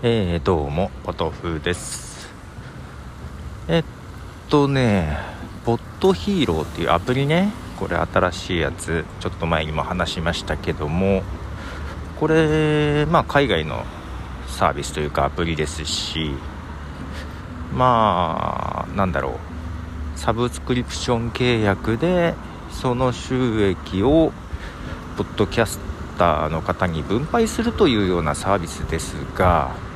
[0.00, 2.28] えー、どうも、ポトフです。
[3.66, 3.84] えっ
[4.48, 5.18] とね、
[5.64, 11.24] ポットヒーローっていうアプリね、これ新しいやつ、ちょっと前にも話しましたけども、
[12.20, 13.82] これ、まあ海外の
[14.46, 16.30] サービスというかアプリですし、
[17.74, 22.34] まあ、なんだろう、サブスクリプション契約で、
[22.70, 24.32] その収益を、
[25.16, 25.80] ポッドキャス
[26.18, 29.87] ターの方に分配するというようなサービスですが、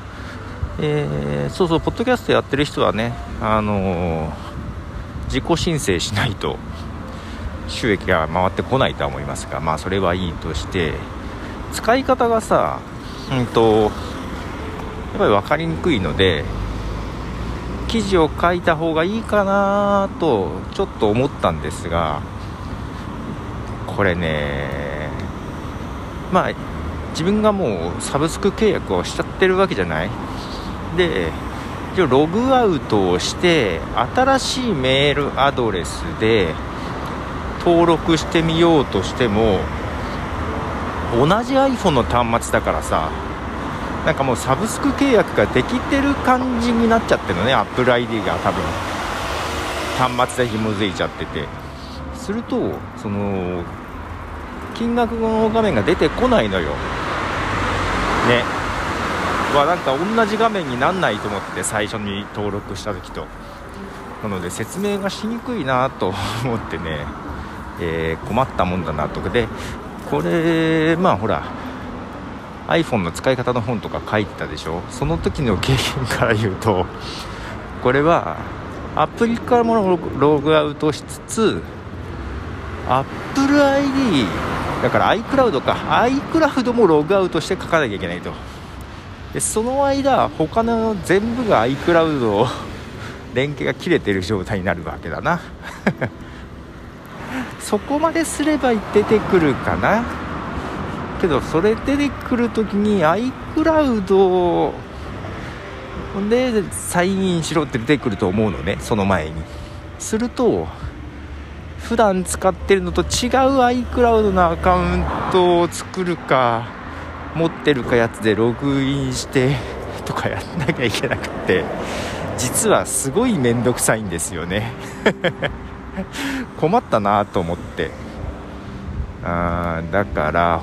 [0.84, 4.30] えー、そうそう、ポッドキャストやってる人はね、あのー、
[5.26, 6.56] 自己申請しないと
[7.68, 10.94] 収益が回ってこないとは思いますが、まあ、それはいいとして、
[11.72, 12.80] 使い方がさ、
[13.30, 13.90] うんと、やっ
[15.18, 16.44] ぱり分かりにくいので、
[17.86, 22.22] 記事を書いた方がいいかなとちょっと思ったんですが
[23.86, 25.10] これね
[26.32, 26.52] まあ
[27.10, 30.10] 自分がもうサブスク契約をしちゃってるわけじゃない？
[30.96, 31.32] で
[31.94, 36.54] 一応ログアウトをして新しいメールアドレスで
[37.60, 39.60] 登録してみようとしても
[41.14, 43.10] 同じ iPhone の端末だからさ
[44.04, 48.62] なんかもうサブスク契約ができてる感じになっちゃってるのね AppleID が多分。
[49.96, 51.46] 端末で紐づいちゃってて。
[52.14, 53.62] するとその
[54.74, 56.70] 金額の画面が出てこないのよ。
[58.28, 58.61] ね。
[59.58, 63.26] はなんか同じ画面になんないと思って最初に登録した時と
[64.22, 66.14] なので説明がしにくいなと
[66.44, 67.06] 思ってね、
[67.80, 69.48] えー、困ったもんだなとかで
[70.10, 71.42] これまあほら
[72.68, 74.82] iPhone の使い方の本とか書いてたでしょ？
[74.90, 76.86] その時の経験から言うと
[77.82, 78.36] これは
[78.94, 81.62] アプリからもログアウトしつつ
[82.88, 84.26] AppleID
[84.82, 85.72] だから iCloud か
[86.06, 88.32] iCloud もログアウトして書かなきゃいけないと。
[89.32, 92.46] でその間他の全部が iCloud
[93.34, 95.40] 連携が切れてる状態になるわけだな。
[97.58, 100.02] そこまですれば出てくるかな。
[101.20, 104.72] けどそれ出てくるときに iCloud
[106.28, 109.42] でサインインしろって出てくると思うのねその前に。
[109.98, 110.66] すると
[111.78, 116.81] 普段使ってるのと違う iCloud のアカウントを作るか
[117.34, 119.56] 持ってるかやつでログインして
[120.04, 121.64] とかやんなきゃいけなくて
[122.38, 124.72] 実はすごい面倒くさいんですよね。
[126.58, 127.90] 困ったなと思って。
[129.24, 130.62] あだから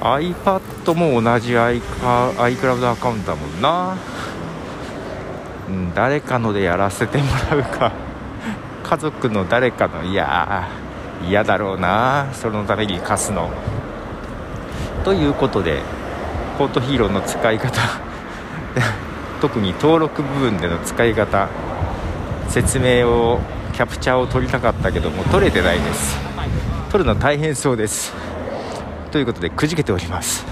[0.00, 3.96] iPad も同じ iCloud アカウントだもんな、
[5.68, 7.92] うん、誰かのでやらせてもらうか。
[8.82, 10.68] 家族の誰かのいや
[11.28, 13.50] 嫌だろうなそのために貸すの。
[15.04, 15.80] ということで
[16.58, 17.80] ポートヒーローの使い方
[19.40, 21.48] 特に登録部分での使い方
[22.48, 23.40] 説明を
[23.72, 26.18] キャプチャーを取りたかったけども取れてないです。
[26.90, 28.12] 取るの大変そうです。
[29.10, 30.44] ということでくじけております。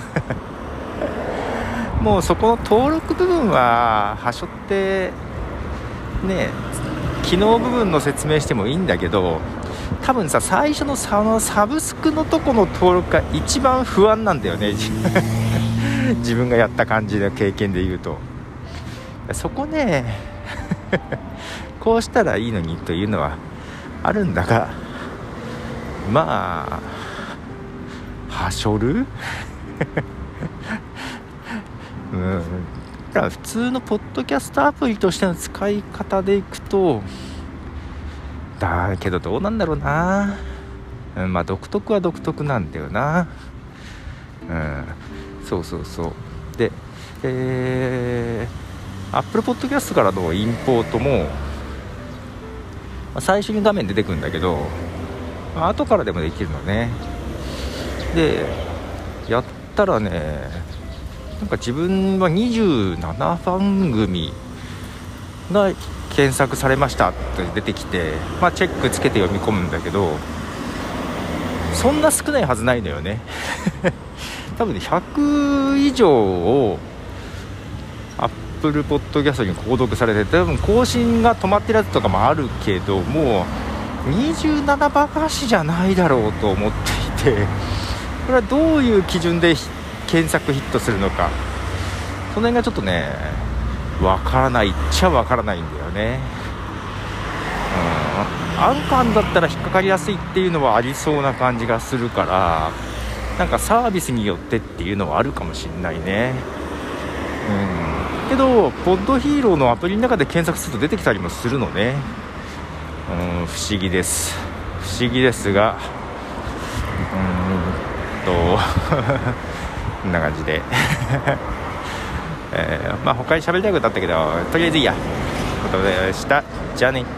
[2.01, 5.11] もうそこの登録部分ははしょって
[6.25, 6.49] ね
[7.23, 9.41] 機能部分の説明してもいいんだけど
[10.03, 14.73] 多分さ最初のそのサブスクのとこの登録が一番不安なんだよね。
[16.21, 18.19] 自分がやった感じの経験で言うと。
[19.33, 20.05] そこね
[21.81, 23.33] こうしたらいいのにというのは
[24.03, 24.69] あるんだが
[26.11, 26.81] ま
[28.31, 29.05] あはしょる？
[32.13, 32.43] うん。
[33.13, 37.03] だから普通のポッドキャストアプリとしての使い方でいくと
[38.59, 40.37] だけどどうなんだろうな、
[41.17, 43.29] うん、まあ独特は独特なんだよな。
[44.49, 44.85] うん
[45.45, 46.13] そうそうそう。
[46.57, 46.71] で
[47.23, 51.29] えー、Apple Podcast からのインポートも、ま
[53.17, 54.59] あ、最初に画面出てくるんだけど、
[55.57, 56.91] まあ、後からでもできるのね。
[58.15, 58.47] で
[59.29, 59.45] やっ
[59.77, 60.11] たらね
[61.41, 64.33] なんか自分は27番組
[65.53, 65.71] が
[66.19, 70.17] 検索されましたって出てきて、まあ、チェックつけて読み込むんだけど
[71.75, 73.21] そんな少ないはずないのよね。
[74.59, 76.81] 多分ね100以上を
[78.19, 83.47] Apple Podcast に購読されて多分更新が止まってるやつとかもあるけども
[84.05, 86.73] う27ばかしじゃないだろうと思っ
[87.17, 87.47] ていて
[88.27, 89.55] これはどういう基準で
[90.09, 91.31] 検索ヒットするのか。
[92.35, 93.48] その辺がちょっとね
[94.03, 96.21] わからないっちゃわからないんだよね。
[98.57, 98.63] うん。
[98.63, 102.71] アンカーだったら引っかかりやすいっていうのはありそうな感じがするから
[103.39, 106.35] なんかサービスによってっていうのはあるかもしんないね。
[108.25, 108.29] うん。
[108.31, 111.95] けどポッドヒーローのアプリの中で検索すると出てきたりもするのね。
[113.11, 113.47] うん。
[113.47, 114.37] 不思議です。
[114.81, 115.77] 不思議ですが。
[117.15, 118.59] うーん。
[118.59, 118.59] と
[120.03, 120.61] こんな感じで。
[122.53, 124.15] えー、まあ他に喋りたいことあったけど
[124.53, 124.95] とりあえずいいや。
[125.59, 126.43] ことでした。
[126.77, 127.18] じゃあね。